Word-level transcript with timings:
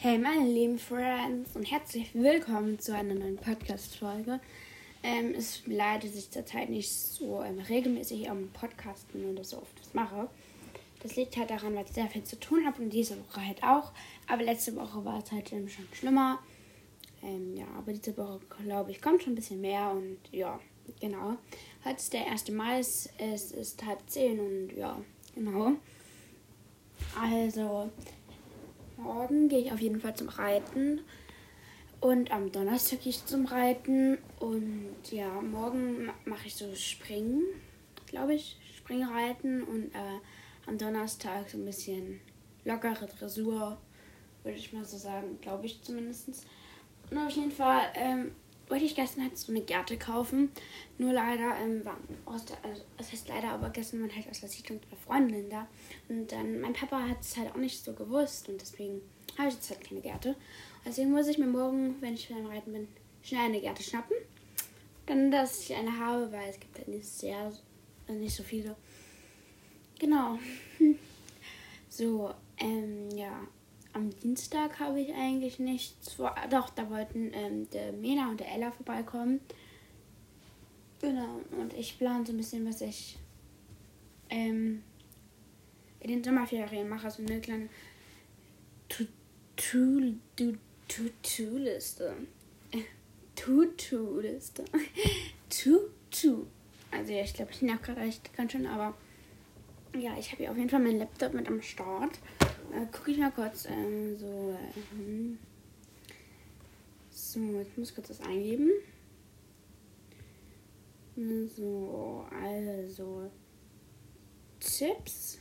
Hey, 0.00 0.16
meine 0.16 0.48
lieben 0.48 0.78
Friends 0.78 1.56
und 1.56 1.68
herzlich 1.68 2.14
willkommen 2.14 2.78
zu 2.78 2.94
einer 2.94 3.14
neuen 3.14 3.36
Podcast-Folge. 3.36 4.38
Ähm, 5.02 5.34
es 5.36 5.66
leidet 5.66 6.14
sich 6.14 6.30
zurzeit 6.30 6.70
nicht 6.70 6.88
so 6.88 7.42
ähm, 7.42 7.58
regelmäßig 7.58 8.30
am 8.30 8.48
Podcasten 8.50 9.24
und 9.24 9.44
so 9.44 9.56
oft 9.56 9.80
was 9.80 9.94
mache. 9.94 10.30
Das 11.02 11.16
liegt 11.16 11.36
halt 11.36 11.50
daran, 11.50 11.74
weil 11.74 11.84
ich 11.84 11.90
sehr 11.90 12.06
viel 12.06 12.22
zu 12.22 12.38
tun 12.38 12.64
habe 12.64 12.80
und 12.80 12.90
diese 12.90 13.16
Woche 13.18 13.44
halt 13.44 13.64
auch. 13.64 13.90
Aber 14.28 14.44
letzte 14.44 14.76
Woche 14.76 15.04
war 15.04 15.20
es 15.20 15.32
halt 15.32 15.52
ähm, 15.52 15.68
schon 15.68 15.88
schlimmer. 15.92 16.38
Ähm, 17.24 17.56
ja, 17.56 17.66
aber 17.76 17.92
diese 17.92 18.16
Woche, 18.16 18.38
glaube 18.64 18.92
ich, 18.92 19.02
kommt 19.02 19.24
schon 19.24 19.32
ein 19.32 19.36
bisschen 19.36 19.60
mehr 19.60 19.90
und 19.90 20.18
ja, 20.30 20.60
genau. 21.00 21.38
Heute 21.84 21.96
ist 21.96 22.12
der 22.12 22.30
1. 22.30 22.50
Mai, 22.50 22.78
es 22.78 23.08
ist 23.50 23.84
halb 23.84 24.08
zehn 24.08 24.38
und 24.38 24.76
ja, 24.76 24.96
genau. 25.34 25.72
Also, 27.20 27.90
morgen 28.98 29.48
gehe 29.48 29.60
ich 29.60 29.72
auf 29.72 29.80
jeden 29.80 30.00
Fall 30.00 30.14
zum 30.14 30.28
Reiten. 30.28 31.00
Und 32.00 32.30
am 32.30 32.52
Donnerstag 32.52 33.00
gehe 33.00 33.10
ich 33.10 33.24
zum 33.24 33.46
Reiten. 33.46 34.18
Und 34.38 34.96
ja, 35.10 35.28
morgen 35.40 36.10
mache 36.24 36.46
ich 36.46 36.54
so 36.54 36.74
Springen, 36.74 37.42
glaube 38.06 38.34
ich. 38.34 38.58
Springreiten. 38.76 39.62
Und 39.62 39.94
äh, 39.94 40.18
am 40.66 40.78
Donnerstag 40.78 41.48
so 41.48 41.58
ein 41.58 41.64
bisschen 41.64 42.20
lockere 42.64 43.06
Dressur, 43.06 43.78
würde 44.42 44.58
ich 44.58 44.72
mal 44.72 44.84
so 44.84 44.96
sagen, 44.96 45.38
glaube 45.40 45.66
ich 45.66 45.82
zumindest. 45.82 46.28
Und 47.10 47.18
auf 47.18 47.30
jeden 47.30 47.50
Fall 47.50 47.80
ähm, 47.94 48.32
wollte 48.70 48.84
ich 48.84 48.94
gestern 48.94 49.22
halt 49.24 49.36
so 49.38 49.52
eine 49.52 49.62
Gerte 49.62 49.96
kaufen. 49.96 50.50
Nur 50.98 51.12
leider 51.12 51.56
ähm, 51.58 51.84
war 51.84 51.96
aus 52.24 52.44
der, 52.44 52.56
also, 52.64 52.82
das 52.96 53.12
heißt 53.12 53.28
leider, 53.28 53.50
aber 53.50 53.70
gestern 53.70 54.00
waren 54.00 54.14
halt 54.14 54.28
aus 54.30 54.40
der 54.40 54.48
Siedlung 54.48 54.80
zwei 54.82 54.96
Freundinnen 54.96 55.50
da. 55.50 55.66
Und 56.08 56.30
dann, 56.32 56.60
mein 56.60 56.72
Papa 56.72 57.00
hat 57.08 57.20
es 57.20 57.36
halt 57.36 57.52
auch 57.52 57.56
nicht 57.56 57.84
so 57.84 57.92
gewusst 57.92 58.48
und 58.48 58.60
deswegen 58.60 59.00
habe 59.38 59.48
ich 59.48 59.54
jetzt 59.54 59.70
halt 59.70 59.86
keine 59.86 60.00
Gerte. 60.00 60.34
Deswegen 60.84 61.10
muss 61.10 61.28
ich 61.28 61.38
mir 61.38 61.46
morgen, 61.46 61.96
wenn 62.00 62.14
ich 62.14 62.28
wieder 62.28 62.40
am 62.40 62.46
Reiten 62.46 62.72
bin, 62.72 62.88
schnell 63.22 63.46
eine 63.46 63.60
Gerte 63.60 63.82
schnappen. 63.82 64.16
Dann, 65.06 65.30
dass 65.30 65.60
ich 65.60 65.74
eine 65.74 65.98
habe, 65.98 66.30
weil 66.32 66.50
es 66.50 66.60
gibt 66.60 66.76
halt 66.76 66.88
nicht 66.88 67.06
sehr, 67.06 67.52
äh, 68.08 68.12
nicht 68.12 68.34
so 68.34 68.42
viele. 68.42 68.76
Genau. 69.98 70.38
so, 71.88 72.34
ähm, 72.58 73.08
ja 73.16 73.40
am 73.98 74.10
Dienstag 74.20 74.78
habe 74.80 75.00
ich 75.00 75.12
eigentlich 75.14 75.58
nichts 75.58 76.12
vor. 76.14 76.34
Doch, 76.50 76.70
da 76.70 76.88
wollten 76.88 77.32
ähm, 77.34 77.68
der 77.70 77.92
Mena 77.92 78.30
und 78.30 78.40
der 78.40 78.52
Ella 78.52 78.70
vorbeikommen. 78.70 79.40
Genau, 81.00 81.40
und 81.60 81.74
ich 81.74 81.98
plane 81.98 82.24
so 82.24 82.32
ein 82.32 82.38
bisschen, 82.38 82.66
was 82.66 82.80
ich 82.80 83.18
ähm, 84.30 84.82
in 86.00 86.10
den 86.10 86.24
Sommerferien 86.24 86.88
mache. 86.88 87.10
So 87.10 87.22
eine 87.22 87.40
kleine 87.40 87.68
To-To-Liste. 88.88 90.18
To-To-Liste. 93.36 94.64
To-To. 95.50 96.46
Also 96.90 97.12
ja, 97.12 97.22
ich 97.22 97.34
glaube, 97.34 97.50
ich 97.52 97.62
nerv 97.62 97.82
gerade 97.82 98.00
echt 98.00 98.34
ganz 98.36 98.52
schön, 98.52 98.66
aber 98.66 98.94
ja, 99.94 100.16
ich 100.18 100.32
habe 100.32 100.42
hier 100.42 100.50
auf 100.50 100.56
jeden 100.56 100.70
Fall 100.70 100.80
meinen 100.80 100.98
Laptop 100.98 101.34
mit 101.34 101.46
am 101.48 101.62
Start. 101.62 102.18
Äh, 102.72 102.86
gucke 102.92 103.10
ich 103.10 103.18
mal 103.18 103.30
kurz. 103.30 103.66
Ähm, 103.66 104.16
so, 104.18 104.52
äh, 104.52 105.36
so, 107.10 107.60
ich 107.60 107.76
muss 107.76 107.94
kurz 107.94 108.08
das 108.08 108.20
eingeben. 108.20 108.70
So, 111.56 112.26
also 112.30 113.30
Tipps 114.60 115.38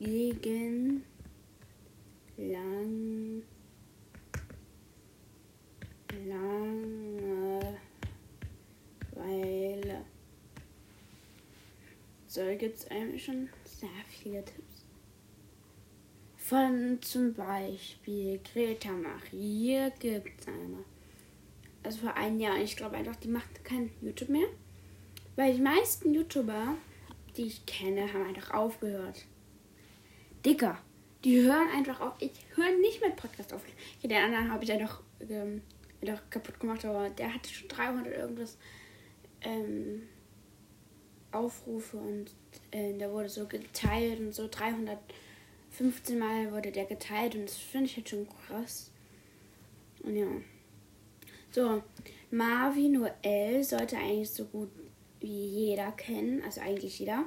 gegen 0.00 1.04
lang 2.36 3.42
Langeweile. 6.26 7.19
So, 12.32 12.42
gibt 12.56 12.78
es 12.78 12.88
eigentlich 12.92 13.24
schon 13.24 13.48
sehr 13.64 13.88
viele 14.08 14.44
Tipps. 14.44 14.84
Von 16.36 17.02
zum 17.02 17.34
Beispiel 17.34 18.38
Greta 18.38 18.92
Marie 18.92 19.90
gibt 19.98 20.40
es 20.40 20.46
eine. 20.46 20.84
Also 21.82 22.02
vor 22.02 22.14
einem 22.14 22.38
Jahr. 22.38 22.56
Ich 22.58 22.76
glaube 22.76 22.96
einfach, 22.96 23.16
die 23.16 23.26
macht 23.26 23.64
kein 23.64 23.90
YouTube 24.00 24.28
mehr. 24.28 24.46
Weil 25.34 25.54
die 25.54 25.60
meisten 25.60 26.14
YouTuber, 26.14 26.76
die 27.36 27.46
ich 27.46 27.66
kenne, 27.66 28.12
haben 28.12 28.28
einfach 28.28 28.54
aufgehört. 28.54 29.26
Dicker. 30.46 30.78
Die 31.24 31.42
hören 31.42 31.66
einfach 31.74 32.00
auf. 32.00 32.12
Ich 32.20 32.30
höre 32.54 32.78
nicht 32.78 33.00
mit 33.00 33.16
Podcast 33.16 33.52
auf. 33.52 33.64
Den 34.04 34.12
anderen 34.12 34.52
habe 34.52 34.62
ich 34.62 34.70
ja 34.70 34.78
doch, 34.78 35.02
ähm, 35.28 35.62
doch 36.00 36.20
kaputt 36.30 36.60
gemacht, 36.60 36.84
aber 36.84 37.10
der 37.10 37.34
hatte 37.34 37.50
schon 37.50 37.66
300 37.66 38.06
irgendwas 38.06 38.56
ähm, 39.40 40.02
Aufrufe 41.32 41.96
und 41.96 42.30
äh, 42.70 42.92
der 42.94 43.12
wurde 43.12 43.28
so 43.28 43.46
geteilt 43.46 44.20
und 44.20 44.34
so 44.34 44.48
315 44.48 46.18
Mal 46.18 46.52
wurde 46.52 46.72
der 46.72 46.86
geteilt 46.86 47.34
und 47.34 47.44
das 47.44 47.56
finde 47.56 47.86
ich 47.86 47.96
halt 47.96 48.08
schon 48.08 48.26
krass. 48.46 48.90
Und 50.02 50.16
ja. 50.16 50.26
So, 51.52 51.82
Marvin 52.30 52.92
Noel 52.92 53.64
sollte 53.64 53.96
eigentlich 53.96 54.30
so 54.30 54.44
gut 54.44 54.70
wie 55.20 55.46
jeder 55.46 55.92
kennen, 55.92 56.42
also 56.42 56.60
eigentlich 56.60 56.98
jeder. 56.98 57.26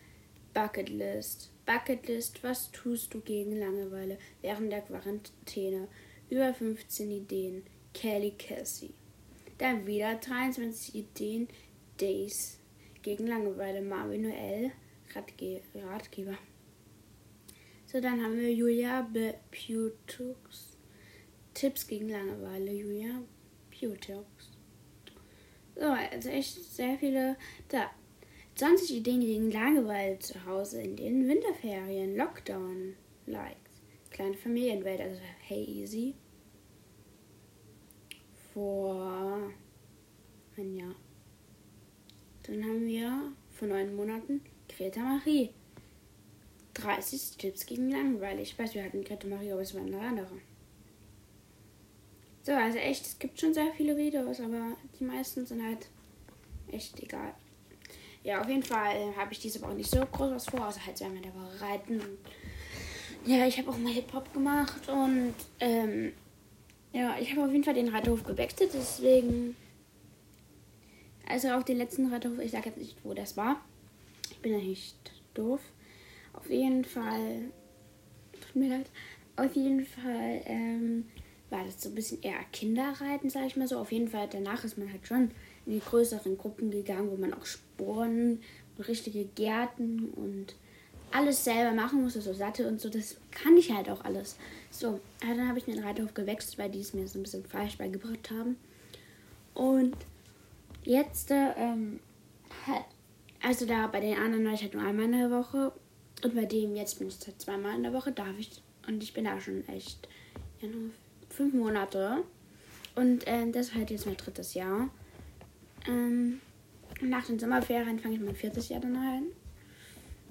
Bucketlist. 0.55 1.53
Bucketlist. 1.67 2.43
Was 2.43 2.71
tust 2.71 3.15
du 3.15 3.21
gegen 3.21 3.59
Langeweile 3.59 4.19
während 4.43 4.73
der 4.73 4.83
Quarantäne? 4.83 5.89
Über 6.29 6.55
15 6.55 7.11
Ideen. 7.11 7.65
Kelly 7.93 8.33
Cassie. 8.39 8.95
Dann 9.59 9.87
wieder 9.87 10.15
23 10.15 10.95
Ideen. 10.95 11.49
Days. 12.01 12.59
Gegen 13.03 13.27
Langeweile. 13.27 13.83
Marvin 13.83 14.23
Noel. 14.23 14.71
Ratge 15.15 15.61
Ratgeber. 15.75 16.39
So, 17.91 18.01
dann 18.01 18.23
haben 18.23 18.39
wir 18.39 18.55
Julia 18.55 19.05
Pewtux. 19.51 20.77
Tipps 21.55 21.89
gegen 21.89 22.09
Langeweile. 22.09 22.71
Julia 22.71 23.21
Pewtux. 23.69 24.51
So, 25.75 25.87
also 25.87 26.29
echt 26.29 26.55
sehr 26.73 26.97
viele. 26.99 27.37
Da. 27.67 27.91
20 28.55 28.99
Ideen 28.99 29.21
gegen 29.23 29.51
Langeweile 29.51 30.21
zu 30.21 30.45
Hause 30.47 30.83
in 30.83 30.95
den 30.95 31.27
Winterferien. 31.27 32.17
Lockdown. 32.17 32.95
Likes. 33.27 33.83
Kleine 34.11 34.37
Familienwelt, 34.37 35.01
also 35.01 35.21
Hey 35.41 35.65
Easy. 35.65 36.15
Vor 38.55 39.51
ein 40.57 40.77
Jahr. 40.77 40.95
Dann 42.45 42.63
haben 42.63 42.87
wir 42.87 43.33
vor 43.51 43.67
neun 43.67 43.97
Monaten 43.97 44.43
Greta 44.69 45.01
Marie. 45.01 45.51
30 46.75 47.37
Tipps 47.37 47.67
gegen 47.67 47.91
Langeweile. 47.91 48.41
Ich 48.41 48.59
weiß, 48.59 48.75
wir 48.75 48.85
hatten 48.85 49.05
Greta 49.05 49.27
Maria, 49.27 49.53
aber 49.53 49.63
es 49.63 49.75
war 49.75 49.83
eine 49.83 50.01
andere. 50.01 50.41
So, 52.43 52.53
also 52.53 52.79
echt, 52.79 53.07
es 53.07 53.19
gibt 53.19 53.39
schon 53.39 53.53
sehr 53.53 53.73
viele 53.77 53.97
Videos, 53.97 54.41
aber 54.41 54.77
die 54.99 55.05
meisten 55.05 55.45
sind 55.47 55.63
halt 55.63 55.89
echt 56.73 57.01
egal. 57.03 57.35
Ja, 58.23 58.41
auf 58.41 58.49
jeden 58.49 58.63
Fall 58.63 59.15
habe 59.17 59.33
ich 59.33 59.41
diese 59.41 59.61
Woche 59.63 59.75
nicht 59.75 59.91
so 59.91 60.01
groß 60.01 60.31
was 60.31 60.47
vor, 60.47 60.67
außer 60.67 60.85
halt 60.85 60.99
so 60.99 61.05
einmal 61.05 61.23
der 61.23 61.35
Woche 61.35 61.61
reiten. 61.61 62.01
Ja, 63.27 63.47
ich 63.47 63.59
habe 63.59 63.71
auch 63.71 63.79
mal 63.79 63.93
Hip-Hop 63.93 64.33
gemacht 64.33 64.89
und 64.89 65.35
ähm, 65.61 66.13
ja, 66.93 67.17
ich 67.19 67.31
habe 67.31 67.45
auf 67.45 67.53
jeden 67.53 67.65
Fall 67.65 67.75
den 67.75 67.89
Reiterhof 67.89 68.25
gewechselt, 68.25 68.71
deswegen. 68.75 69.57
Also 71.27 71.51
auf 71.51 71.65
den 71.65 71.77
letzten 71.77 72.13
Reiterhof, 72.13 72.39
ich 72.41 72.51
sage 72.51 72.71
jetzt 72.71 72.79
nicht, 72.79 72.97
wo 73.05 73.15
das 73.15 73.37
war. 73.37 73.61
bin 74.43 74.53
ja 74.53 74.59
nicht 74.59 74.97
doof. 75.35 75.61
Auf 76.33 76.49
jeden 76.49 76.85
Fall, 76.85 77.51
tut 78.33 78.57
mir 78.57 78.71
leid, 78.71 78.91
auf 79.37 79.55
jeden 79.55 79.87
Fall 79.87 80.43
ähm, 80.45 81.07
war 81.51 81.65
das 81.65 81.83
so 81.83 81.89
ein 81.89 81.95
bisschen 81.95 82.23
eher 82.23 82.45
Kinderreiten, 82.53 83.31
sag 83.31 83.47
ich 83.47 83.57
mal 83.57 83.67
so. 83.67 83.79
Auf 83.79 83.93
jeden 83.93 84.09
Fall 84.09 84.29
danach 84.31 84.65
ist 84.65 84.79
man 84.79 84.91
halt 84.91 85.07
schon 85.07 85.31
in 85.67 85.73
die 85.73 85.81
größeren 85.81 86.39
Gruppen 86.39 86.71
gegangen, 86.71 87.11
wo 87.11 87.17
man 87.17 87.35
auch 87.35 87.45
Sporen 87.45 88.41
und 88.77 88.89
richtige 88.89 89.25
Gärten 89.25 90.11
und 90.11 90.55
alles 91.13 91.45
selber 91.45 91.73
machen 91.73 92.03
musste, 92.03 92.21
so 92.21 92.33
Sattel 92.33 92.67
und 92.67 92.81
so. 92.81 92.89
Das 92.89 93.17
kann 93.31 93.57
ich 93.57 93.73
halt 93.73 93.91
auch 93.91 94.05
alles. 94.05 94.37
So, 94.71 95.01
also 95.23 95.37
dann 95.37 95.49
habe 95.49 95.59
ich 95.59 95.65
den 95.65 95.83
Reiterhof 95.83 96.15
gewechselt, 96.15 96.59
weil 96.59 96.71
die 96.71 96.81
es 96.81 96.95
mir 96.95 97.07
so 97.09 97.19
ein 97.19 97.23
bisschen 97.23 97.45
falsch 97.45 97.79
beigebracht 97.79 98.31
haben. 98.31 98.57
Und 99.55 99.97
jetzt, 100.85 101.31
ähm, 101.31 102.01
halt, 102.67 102.85
also 103.43 103.67
da 103.67 103.87
bei 103.89 104.01
den 104.01 104.17
anderen 104.17 104.45
war 104.45 104.55
ich 104.55 104.63
halt 104.63 104.75
nur 104.75 104.85
einmal 104.85 105.07
in 105.07 105.13
der 105.13 105.31
Woche. 105.31 105.73
Und 106.23 106.35
bei 106.35 106.45
dem 106.45 106.77
jetzt 106.77 106.99
bin 106.99 107.09
ich 107.09 107.19
halt 107.27 107.41
zweimal 107.41 107.77
in 107.77 107.83
der 107.83 107.93
Woche, 107.93 108.13
darf 108.13 108.39
ich. 108.39 108.63
Und 108.87 109.03
ich 109.03 109.13
bin 109.13 109.25
da 109.25 109.41
schon 109.41 109.67
echt 109.69 110.09
ja, 110.61 110.69
nur 110.69 110.91
fünf 111.29 111.55
Monate. 111.55 112.25
Und 112.95 113.27
äh, 113.27 113.51
das 113.51 113.69
ist 113.69 113.75
halt 113.75 113.91
jetzt 113.91 114.07
mein 114.07 114.17
drittes 114.17 114.55
Jahr. 114.55 114.91
Ähm, 115.87 116.41
nach 117.01 117.27
den 117.27 117.39
Sommerferien 117.39 117.99
fange 117.99 118.17
ich 118.17 118.21
mein 118.21 118.35
viertes 118.35 118.69
Jahr 118.69 118.81
dann 118.81 118.97
an. 118.97 119.27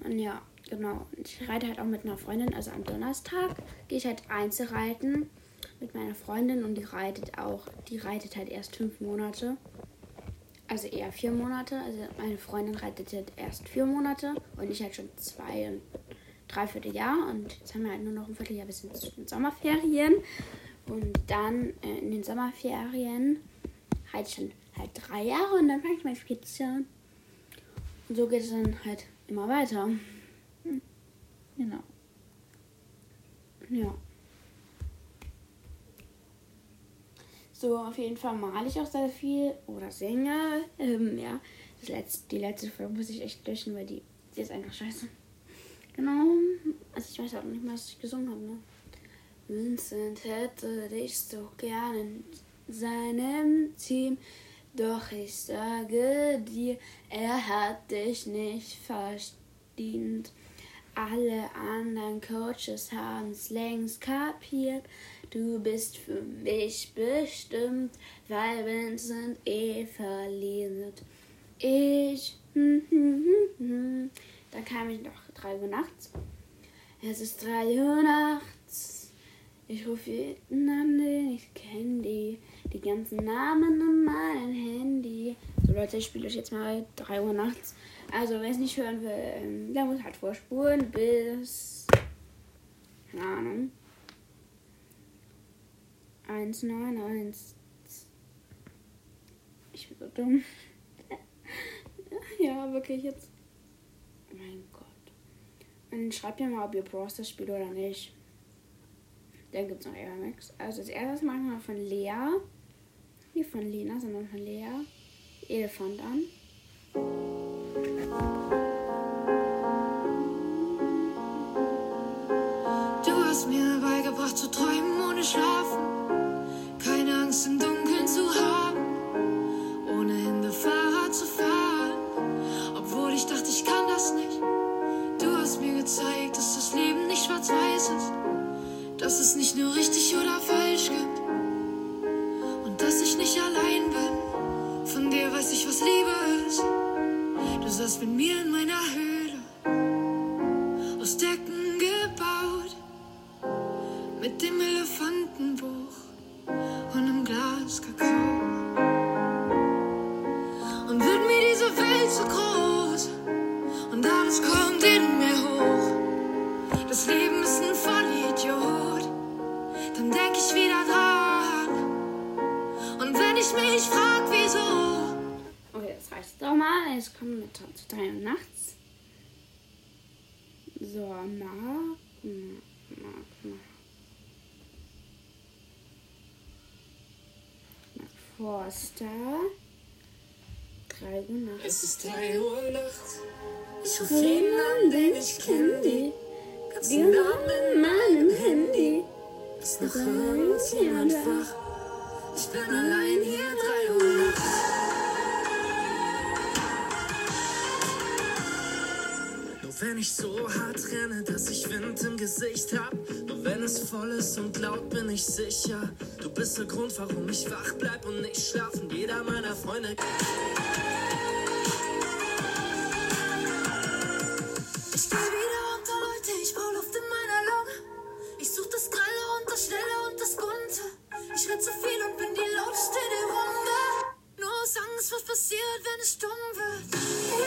Und 0.04 0.18
ja, 0.18 0.40
genau. 0.68 1.06
Ich 1.16 1.48
reite 1.48 1.66
halt 1.66 1.80
auch 1.80 1.84
mit 1.84 2.04
einer 2.04 2.16
Freundin. 2.16 2.54
Also 2.54 2.70
am 2.70 2.84
Donnerstag 2.84 3.56
gehe 3.88 3.98
ich 3.98 4.06
halt 4.06 4.22
Einzelreiten 4.28 5.28
mit 5.80 5.94
meiner 5.94 6.14
Freundin 6.14 6.64
und 6.64 6.74
die 6.74 6.84
reitet 6.84 7.38
auch. 7.38 7.66
Die 7.88 7.98
reitet 7.98 8.36
halt 8.36 8.48
erst 8.48 8.76
fünf 8.76 9.00
Monate. 9.00 9.56
Also 10.70 10.86
eher 10.86 11.10
vier 11.10 11.32
Monate. 11.32 11.80
Also 11.80 11.98
meine 12.16 12.38
Freundin 12.38 12.76
reitet 12.76 13.12
halt 13.12 13.32
erst 13.36 13.68
vier 13.68 13.84
Monate 13.84 14.36
und 14.56 14.70
ich 14.70 14.80
halt 14.80 14.94
schon 14.94 15.08
zwei 15.16 15.68
und 15.68 15.82
dreiviertel 16.46 16.94
Jahr. 16.94 17.28
Und 17.28 17.58
jetzt 17.58 17.74
haben 17.74 17.82
wir 17.82 17.90
halt 17.90 18.04
nur 18.04 18.12
noch 18.12 18.28
ein 18.28 18.36
Vierteljahr 18.36 18.66
bis 18.66 18.84
in 18.84 18.90
den 19.16 19.26
Sommerferien. 19.26 20.14
Und 20.86 21.18
dann 21.26 21.74
äh, 21.82 21.98
in 21.98 22.12
den 22.12 22.22
Sommerferien 22.22 23.40
halt 24.12 24.30
schon 24.30 24.52
halt 24.78 24.90
drei 24.94 25.24
Jahre 25.24 25.54
und 25.58 25.68
dann 25.68 25.82
fange 25.82 25.94
ich 25.94 26.04
mein 26.04 26.16
an. 26.60 26.86
Und 28.08 28.16
so 28.16 28.28
geht 28.28 28.42
es 28.42 28.50
dann 28.50 28.76
halt 28.84 29.06
immer 29.26 29.48
weiter. 29.48 29.88
Hm. 30.62 30.80
Genau. 31.56 31.82
Ja. 33.70 33.92
So, 37.60 37.76
auf 37.76 37.98
jeden 37.98 38.16
Fall 38.16 38.34
male 38.36 38.68
ich 38.68 38.80
auch 38.80 38.86
sehr 38.86 39.10
viel 39.10 39.52
oder 39.66 39.90
singe. 39.90 40.64
Ähm, 40.78 41.18
ja, 41.18 41.38
das 41.78 41.90
letzte, 41.90 42.28
die 42.30 42.38
letzte 42.38 42.70
Folge 42.70 42.94
muss 42.94 43.10
ich 43.10 43.20
echt 43.20 43.46
löschen, 43.46 43.74
weil 43.74 43.84
die, 43.84 44.00
die 44.34 44.40
ist 44.40 44.50
einfach 44.50 44.72
scheiße. 44.72 45.06
Genau. 45.94 46.24
Also 46.94 47.08
ich 47.12 47.18
weiß 47.18 47.38
auch 47.38 47.44
nicht 47.44 47.62
mehr, 47.62 47.74
was 47.74 47.90
ich 47.90 48.00
gesungen 48.00 48.30
habe, 48.30 48.40
ne? 48.40 48.58
Vincent 49.46 50.24
hätte 50.24 50.88
dich 50.88 51.18
so 51.18 51.50
gern 51.58 51.94
in 51.96 52.24
seinem 52.66 53.76
Team. 53.76 54.16
Doch 54.72 55.12
ich 55.12 55.34
sage 55.34 56.42
dir, 56.42 56.78
er 57.10 57.46
hat 57.46 57.90
dich 57.90 58.26
nicht 58.26 58.78
verdient. 58.78 60.32
Alle 60.94 61.50
anderen 61.54 62.20
Coaches 62.20 62.90
haben's 62.92 63.50
längst 63.50 64.00
kapiert. 64.00 64.84
Du 65.30 65.58
bist 65.60 65.96
für 65.96 66.22
mich 66.22 66.92
bestimmt, 66.94 67.92
weil 68.28 68.66
Vincent 68.66 69.38
eh 69.44 69.86
verliert. 69.86 71.02
Ich. 71.58 72.36
Da 74.52 74.60
kam 74.62 74.90
ich 74.90 75.00
noch 75.00 75.12
drei 75.32 75.54
Uhr 75.54 75.68
nachts. 75.68 76.10
Es 77.08 77.20
ist 77.20 77.44
drei 77.44 77.66
Uhr 77.66 78.02
nachts. 78.02 79.12
Ich 79.68 79.86
rufe 79.86 80.10
jeden 80.10 80.68
an, 80.68 80.98
den 80.98 81.30
ich 81.36 81.54
kenne 81.54 82.02
die. 82.02 82.38
Die 82.72 82.80
ganzen 82.80 83.24
Namen 83.24 83.80
in 83.80 84.04
meinem 84.04 84.52
Handy. 84.52 85.36
So 85.64 85.72
Leute, 85.72 85.98
ich 85.98 86.06
spiele 86.06 86.26
euch 86.26 86.34
jetzt 86.34 86.50
mal 86.50 86.84
3 86.96 87.22
Uhr 87.22 87.32
nachts. 87.32 87.76
Also, 88.12 88.40
wer 88.40 88.50
es 88.50 88.58
nicht 88.58 88.76
hören 88.76 89.02
will, 89.02 89.10
ähm, 89.10 89.72
der 89.72 89.84
muss 89.84 90.02
halt 90.02 90.16
vorspulen 90.16 90.90
bis. 90.90 91.86
Keine 93.10 93.24
Ahnung. 93.24 93.72
191. 96.26 97.56
Ich 99.72 99.88
bin 99.88 99.98
so 99.98 100.08
dumm. 100.08 100.42
ja, 102.40 102.72
wirklich 102.72 103.02
jetzt. 103.04 103.30
Mein 104.32 104.64
Gott. 104.72 104.84
Und 105.90 106.14
schreibt 106.14 106.40
mir 106.40 106.48
mal, 106.48 106.66
ob 106.66 106.74
ihr 106.74 106.82
Bros 106.82 107.16
das 107.16 107.28
spielt 107.28 107.50
oder 107.50 107.66
nicht. 107.66 108.12
Dann 109.52 109.68
gibt 109.68 109.80
es 109.80 109.86
noch 109.86 109.96
Airmax. 109.96 110.52
Also, 110.58 110.80
als 110.80 110.88
erstes 110.88 111.22
machen 111.22 111.50
wir 111.50 111.60
von 111.60 111.76
Lea. 111.76 112.40
Nicht 113.34 113.50
von 113.50 113.62
Lena, 113.62 114.00
sondern 114.00 114.28
von 114.28 114.38
Lea. 114.38 114.84
Elefant 115.48 116.00
an. 116.00 117.39
Du 123.04 123.12
hast 123.24 123.48
mir 123.48 123.80
beigebracht 123.80 124.36
zu 124.36 124.50
träumen 124.50 125.00
ohne 125.08 125.24
Schlafen. 125.24 125.78
Keine 126.84 127.14
Angst 127.14 127.46
im 127.46 127.58
Dunkeln 127.58 128.06
zu 128.06 128.22
haben. 128.34 128.78
Ohne 129.98 130.14
Hände 130.14 130.52
Fahrrad 130.52 131.14
zu 131.14 131.24
fahren. 131.24 131.94
Obwohl 132.76 133.12
ich 133.12 133.26
dachte, 133.26 133.48
ich 133.48 133.64
kann 133.64 133.88
das 133.88 134.12
nicht. 134.14 134.40
Du 135.20 135.36
hast 135.36 135.60
mir 135.60 135.74
gezeigt, 135.74 136.36
dass 136.36 136.56
das 136.56 136.74
Leben 136.74 137.06
nicht 137.06 137.24
schwarz-weiß 137.24 137.90
ist. 137.90 138.12
Dass 138.98 139.20
es 139.20 139.36
nicht 139.36 139.56
nur 139.56 139.74
Kakao. 157.80 158.08
Und 160.88 161.00
wird 161.00 161.26
mir 161.26 161.40
diese 161.50 161.68
Welt 161.76 162.10
zu 162.10 162.24
groß 162.24 163.10
und 163.92 164.06
alles 164.06 164.42
kommt 164.42 164.82
in 164.82 165.18
mir 165.18 165.36
hoch. 165.44 166.88
Das 166.88 167.06
Leben 167.06 167.42
ist 167.42 167.62
ein 167.62 167.74
Vollidiot, 167.74 169.08
dann 169.96 170.10
denk 170.10 170.36
ich 170.36 170.54
wieder 170.54 170.84
dran. 170.90 171.68
Und 173.00 173.14
wenn 173.14 173.36
ich 173.36 173.52
mich 173.54 173.82
frag, 173.82 174.24
wieso, 174.30 175.00
Okay, 175.72 175.94
das 175.96 176.10
reicht 176.12 176.42
doch 176.42 176.54
mal. 176.54 176.94
Jetzt 176.94 177.16
kommen 177.18 177.40
wir 177.40 177.52
zu 177.52 177.64
3 177.88 177.96
Uhr 178.06 178.12
nachts. 178.12 178.74
So, 180.80 181.06
Mark. 181.06 181.98
Forster. 188.40 189.04
3 190.98 191.24
Uhr 191.28 191.40
nachts. 191.40 191.64
es 191.66 191.82
ist 191.82 192.04
drei 192.04 192.40
Uhr 192.40 192.70
nachts. 192.72 193.18
Ich 193.84 194.00
ruf 194.00 194.10
jeden 194.10 194.54
an, 194.58 194.90
den 194.90 195.14
ich 195.14 195.38
kenn, 195.38 195.82
die 195.82 196.12
ganzen 196.72 197.10
Namen 197.10 197.50
in 197.74 197.80
meinem 197.82 198.30
Handy. 198.30 199.04
Ist 199.60 199.82
noch 199.82 199.94
irgendjemand 199.94 201.12
wach? 201.12 201.54
Ich 202.34 202.46
bin 202.46 202.62
allein 202.62 203.20
hier, 203.22 203.50
drei 203.60 203.69
wenn 209.80 209.96
ich 209.96 210.12
so 210.12 210.36
hart 210.48 210.92
renne, 210.92 211.22
dass 211.22 211.48
ich 211.48 211.68
Wind 211.70 212.02
im 212.02 212.16
Gesicht 212.16 212.78
hab. 212.78 212.92
Nur 213.26 213.44
wenn 213.44 213.62
es 213.62 213.78
voll 213.78 214.10
ist 214.10 214.38
und 214.38 214.58
laut, 214.58 214.90
bin 214.90 215.08
ich 215.08 215.24
sicher. 215.24 215.90
Du 216.20 216.28
bist 216.30 216.58
der 216.58 216.66
Grund, 216.66 216.92
warum 216.98 217.28
ich 217.28 217.50
wach 217.50 217.72
bleib 217.78 218.04
und 218.06 218.20
nicht 218.20 218.40
schlafen. 218.40 218.90
Jeder 218.90 219.24
meiner 219.24 219.56
Freunde. 219.56 219.96
Ich 224.94 225.08
geh 225.08 225.16
wieder 225.16 225.62
unter, 225.74 225.96
Leute, 226.04 226.32
ich 226.42 226.54
brauch 226.54 226.72
Luft 226.74 226.94
in 226.94 227.06
meiner 227.08 227.40
Lunge. 227.48 227.74
Ich 228.38 228.50
such 228.50 228.68
das 228.70 228.90
Grelle 228.90 229.24
und 229.40 229.50
das 229.50 229.66
Schnelle 229.66 229.96
und 230.10 230.20
das 230.20 230.36
Bunte. 230.36 230.82
Ich 231.34 231.48
red 231.48 231.62
zu 231.62 231.70
viel 231.70 232.00
und 232.06 232.18
bin 232.18 232.34
die 232.34 232.54
lauteste 232.54 233.00
der 233.14 233.26
Runde. 233.32 233.78
Nur 234.40 234.52
aus 234.62 234.76
Angst, 234.76 235.12
was 235.12 235.22
passiert, 235.22 235.80
wenn 235.84 236.00
es 236.02 236.12
stumm 236.12 236.30
wird. 236.54 236.84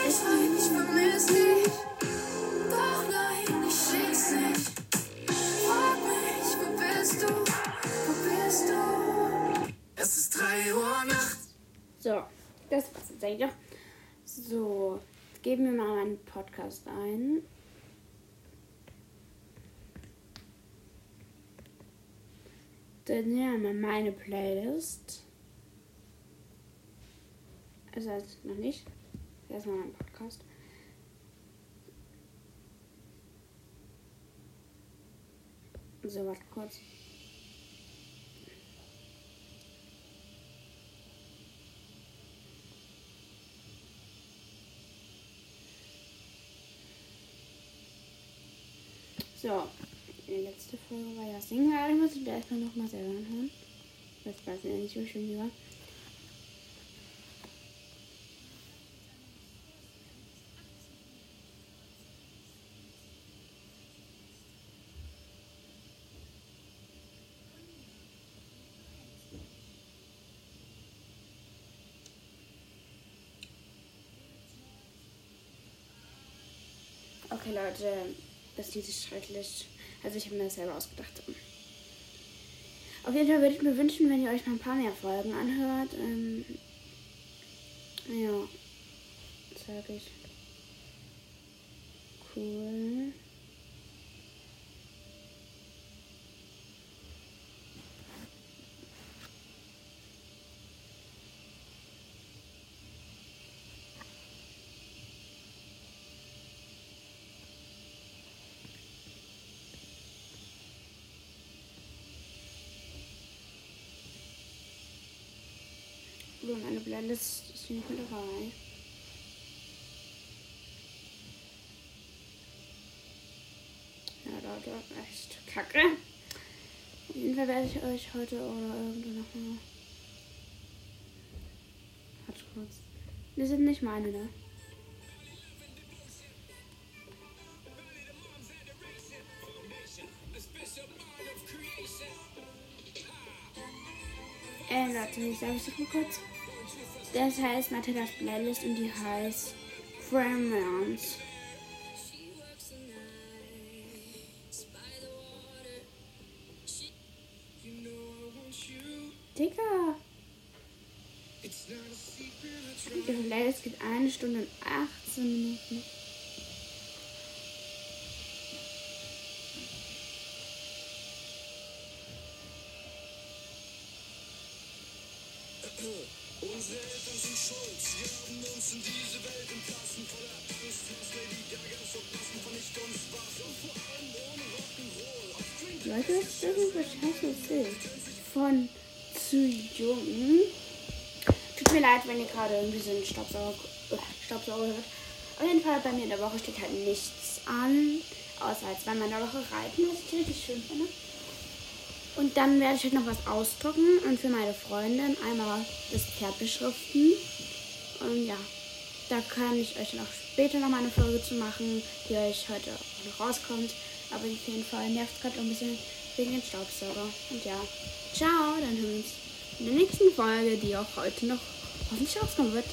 Ich 0.08 0.18
wein, 0.24 0.56
ich 0.58 0.64
vermiss 0.64 1.26
dich. 1.26 1.93
Geben 15.44 15.66
wir 15.66 15.72
mal 15.72 15.98
einen 15.98 16.18
Podcast 16.24 16.88
ein. 16.88 17.42
Dann 23.04 23.28
nehmen 23.28 23.62
wir 23.62 23.74
meine 23.74 24.10
Playlist. 24.10 25.22
Also, 27.94 28.10
also 28.10 28.38
noch 28.44 28.56
nicht. 28.56 28.86
Erstmal 29.50 29.76
mein 29.76 29.92
Podcast. 29.92 30.42
So, 36.04 36.24
warte 36.24 36.42
kurz. 36.50 36.80
So, 49.44 49.68
die 50.26 50.40
letzte 50.40 50.78
Folge 50.88 51.18
war 51.18 51.30
ja 51.30 51.38
Singen. 51.38 51.70
Ich 51.90 52.00
muss 52.00 52.16
ich 52.16 52.24
da 52.24 52.36
erstmal 52.36 52.60
nochmal 52.60 52.88
selber 52.88 53.10
anhören. 53.10 53.50
Das 54.24 54.34
weiß 54.46 54.58
ich 54.64 54.72
nicht, 54.72 54.96
wie 54.96 55.06
schön 55.06 55.28
die 55.28 55.36
war. 55.36 55.50
Okay, 77.28 77.52
Leute, 77.52 78.14
das 78.56 78.74
Lied 78.74 78.88
ist 78.88 79.06
schrecklich. 79.06 79.66
Also 80.02 80.18
ich 80.18 80.26
habe 80.26 80.36
mir 80.36 80.44
das 80.44 80.54
selber 80.54 80.76
ausgedacht. 80.76 81.22
Auf 83.04 83.14
jeden 83.14 83.28
Fall 83.28 83.40
würde 83.40 83.54
ich 83.54 83.62
mir 83.62 83.76
wünschen, 83.76 84.08
wenn 84.08 84.22
ihr 84.22 84.30
euch 84.30 84.46
mal 84.46 84.54
ein 84.54 84.58
paar 84.58 84.74
mehr 84.74 84.92
Folgen 84.92 85.32
anhört. 85.32 85.90
Ähm, 85.94 86.44
ja, 88.08 88.48
sag 89.66 89.90
ich. 89.90 90.10
Cool. 92.34 93.12
So, 116.46 116.54
meine 116.56 116.78
Playlist 116.78 117.54
ist 117.54 117.70
mit 117.70 117.84
dabei. 117.88 118.50
Ja, 124.26 124.32
Leute, 124.32 124.72
echt 125.02 125.38
kacke. 125.46 125.78
Auf 127.08 127.16
jeden 127.16 127.34
Fall 127.34 127.48
werde 127.48 127.66
ich 127.66 127.82
euch 127.82 128.12
heute 128.12 128.36
oder 128.36 128.74
irgendwann 128.76 129.18
nochmal. 129.20 129.58
Warte 132.26 132.44
kurz. 132.52 132.72
Das 133.36 133.48
sind 133.48 133.64
nicht 133.64 133.80
meine, 133.80 134.08
ne? 134.08 134.28
Äh, 144.70 144.92
Leute, 144.92 145.20
ich 145.20 145.38
sage 145.38 145.56
es 145.56 145.78
mal 145.78 145.86
kurz. 145.86 146.18
Das 147.14 147.38
heißt 147.38 147.70
Matildas 147.70 148.10
Playlist 148.18 148.64
und 148.64 148.74
die 148.74 148.92
heißt 148.92 149.54
Fremons. 150.10 151.18
Digga! 159.38 159.96
Die 161.44 163.12
Playlist 163.28 163.62
geht 163.62 163.80
eine 163.80 164.10
Stunde 164.10 164.40
und 164.40 164.48
18 165.06 165.24
Minuten. 165.24 165.84
Unsere 176.44 176.76
Eltern 176.76 177.16
sind 177.16 177.40
schuld, 177.40 177.80
sie 177.80 178.04
haben 178.04 178.36
uns 178.44 178.76
in 178.76 178.84
diese 178.84 179.16
Welt 179.24 179.48
entlassen, 179.48 180.04
voller 180.12 180.36
Angst, 180.44 180.84
was 180.92 181.08
Lady 181.16 181.40
Gaga 181.48 181.80
verpassen, 181.88 182.36
von 182.44 182.52
nicht 182.52 182.76
und 182.84 182.92
Spaß 183.00 183.34
und 183.48 183.56
vor 183.64 183.72
allem 183.80 184.12
ohne 184.28 184.44
Rock'n'Roll. 184.52 185.40
Leute, 185.88 186.20
das 186.20 186.52
ist 186.52 186.76
was 186.76 186.84
scheiße 186.84 187.32
Bild 187.48 187.80
von 188.34 188.68
zu 189.16 189.40
jung. 189.40 190.04
Tut 191.56 191.72
mir 191.72 191.80
leid, 191.80 192.02
wenn 192.04 192.20
ihr 192.20 192.26
gerade 192.26 192.60
irgendwie 192.60 192.80
so 192.80 192.90
einen 192.90 193.06
Staubsauger, 193.06 193.54
hört. 193.88 194.84
Auf 195.40 195.48
jeden 195.48 195.62
Fall 195.62 195.80
bei 195.80 195.92
mir 195.92 196.04
in 196.04 196.10
der 196.10 196.20
Woche 196.20 196.38
steht 196.38 196.60
halt 196.60 196.72
nichts 196.84 197.40
an, 197.46 198.00
außer 198.40 198.66
halt 198.66 198.80
zweimal 198.84 199.08
in 199.08 199.16
der 199.16 199.22
Woche 199.24 199.40
reiten, 199.48 199.88
was 199.88 199.96
ich 200.04 200.12
richtig 200.20 200.44
schön 200.44 200.62
finde. 200.62 200.92
Und 202.16 202.36
dann 202.36 202.60
werde 202.60 202.76
ich 202.76 202.84
halt 202.84 202.94
noch 202.94 203.06
was 203.06 203.26
ausdrucken 203.26 203.98
und 204.06 204.20
für 204.20 204.28
meine 204.28 204.54
Freundin 204.54 205.16
einmal 205.28 205.60
das 205.92 206.02
Pferd 206.02 206.38
beschriften. 206.38 207.12
Und 208.00 208.26
ja, 208.26 208.36
da 209.08 209.20
kann 209.20 209.58
ich 209.58 209.78
euch 209.78 209.94
noch 209.94 210.06
später 210.32 210.60
noch 210.60 210.68
mal 210.68 210.78
eine 210.78 210.90
Folge 210.90 211.22
zu 211.22 211.34
machen, 211.34 211.82
die 212.08 212.14
euch 212.14 212.48
heute 212.48 212.70
auch 212.70 213.18
noch 213.18 213.26
rauskommt. 213.26 213.70
Aber 214.10 214.24
auf 214.24 214.46
jeden 214.46 214.64
Fall 214.64 214.90
nervt 214.90 215.20
gerade 215.22 215.40
ein 215.40 215.48
bisschen 215.48 215.76
wegen 216.16 216.32
dem 216.32 216.42
Staubsauger. 216.42 217.08
Und 217.30 217.44
ja, 217.44 217.60
ciao, 218.12 218.54
dann 218.60 218.76
hören 218.76 218.90
wir 218.90 218.96
uns 218.98 219.06
in 219.58 219.66
der 219.66 219.74
nächsten 219.74 220.12
Folge, 220.14 220.56
die 220.56 220.76
auch 220.76 220.96
heute 220.96 221.26
noch 221.26 221.40
hoffentlich 221.90 222.22
rauskommen 222.22 222.54
wird. 222.54 222.66